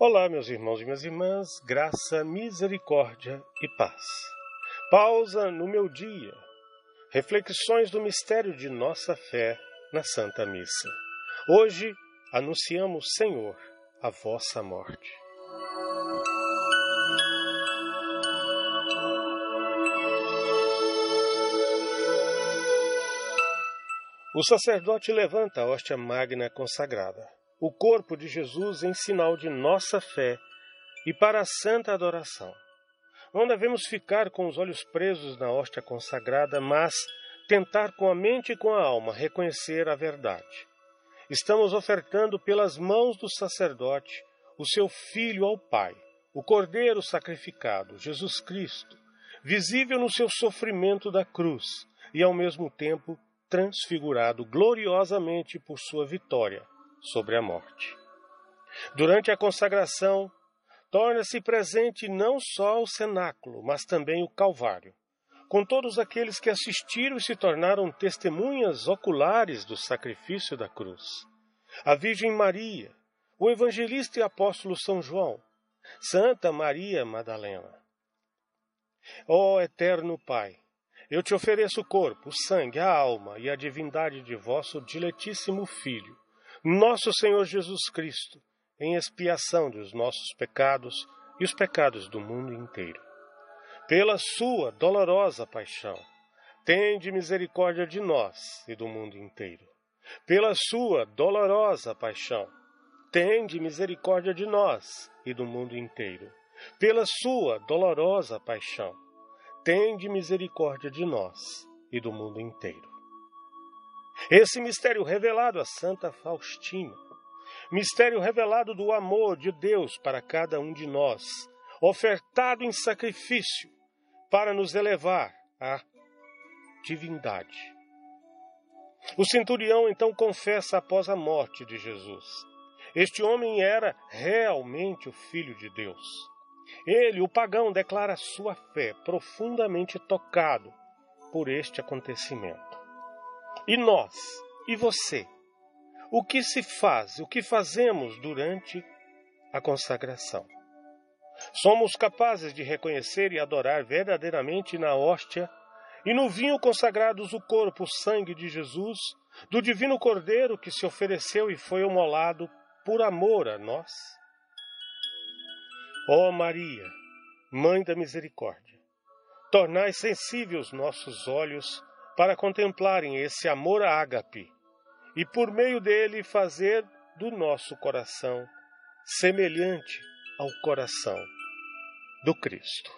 [0.00, 4.00] Olá, meus irmãos e minhas irmãs, graça, misericórdia e paz.
[4.92, 6.32] Pausa no meu dia.
[7.10, 9.58] Reflexões do mistério de nossa fé
[9.92, 10.88] na Santa Missa.
[11.50, 11.92] Hoje
[12.32, 13.56] anunciamos, Senhor,
[14.00, 15.12] a vossa morte.
[24.32, 30.00] O sacerdote levanta a hóstia magna consagrada o corpo de Jesus em sinal de nossa
[30.00, 30.38] fé
[31.04, 32.54] e para a santa adoração.
[33.34, 36.94] Não devemos ficar com os olhos presos na hóstia consagrada, mas
[37.48, 40.66] tentar com a mente e com a alma reconhecer a verdade.
[41.28, 44.22] Estamos ofertando pelas mãos do sacerdote
[44.56, 45.94] o seu Filho ao Pai,
[46.32, 48.96] o Cordeiro sacrificado, Jesus Cristo,
[49.42, 51.64] visível no seu sofrimento da cruz
[52.14, 56.62] e ao mesmo tempo transfigurado gloriosamente por sua vitória
[57.00, 57.96] sobre a morte.
[58.94, 60.30] Durante a consagração,
[60.90, 64.94] torna-se presente não só o cenáculo, mas também o Calvário,
[65.48, 71.02] com todos aqueles que assistiram e se tornaram testemunhas oculares do sacrifício da cruz.
[71.84, 72.94] A Virgem Maria,
[73.38, 75.42] o evangelista e apóstolo São João,
[76.00, 77.72] Santa Maria Madalena.
[79.26, 80.56] Ó oh, eterno Pai,
[81.10, 85.64] eu te ofereço o corpo, o sangue, a alma e a divindade de vosso diletíssimo
[85.64, 86.16] Filho
[86.64, 88.40] nosso Senhor Jesus Cristo,
[88.80, 91.06] em expiação dos nossos pecados
[91.38, 93.00] e os pecados do mundo inteiro.
[93.86, 95.96] Pela sua dolorosa paixão,
[96.64, 98.36] tende misericórdia de nós
[98.68, 99.64] e do mundo inteiro.
[100.26, 102.46] Pela sua dolorosa paixão,
[103.12, 106.30] tende misericórdia de nós e do mundo inteiro.
[106.78, 108.92] Pela sua dolorosa paixão,
[109.64, 111.38] tende misericórdia de nós
[111.92, 112.97] e do mundo inteiro.
[114.30, 116.94] Esse mistério revelado a Santa Faustina,
[117.72, 121.22] mistério revelado do amor de Deus para cada um de nós,
[121.80, 123.70] ofertado em sacrifício
[124.30, 125.80] para nos elevar à
[126.84, 127.58] divindade.
[129.16, 132.24] O centurião então confessa após a morte de Jesus.
[132.94, 136.02] Este homem era realmente o Filho de Deus.
[136.86, 140.70] Ele, o pagão, declara sua fé profundamente tocado
[141.32, 142.87] por este acontecimento.
[143.68, 144.14] E nós?
[144.66, 145.28] E você?
[146.10, 148.82] O que se faz, o que fazemos durante
[149.52, 150.46] a consagração?
[151.52, 155.50] Somos capazes de reconhecer e adorar verdadeiramente na hóstia
[156.06, 158.98] e no vinho consagrados o corpo, o sangue de Jesus,
[159.50, 162.48] do divino Cordeiro que se ofereceu e foi amolado
[162.86, 163.90] por amor a nós?
[166.08, 166.86] Ó oh Maria,
[167.52, 168.80] Mãe da Misericórdia,
[169.52, 171.86] tornai sensíveis nossos olhos
[172.18, 174.52] para contemplarem esse amor ágape
[175.14, 176.84] e por meio dele fazer
[177.16, 178.44] do nosso coração
[179.04, 180.00] semelhante
[180.36, 181.16] ao coração
[182.24, 182.90] do Cristo.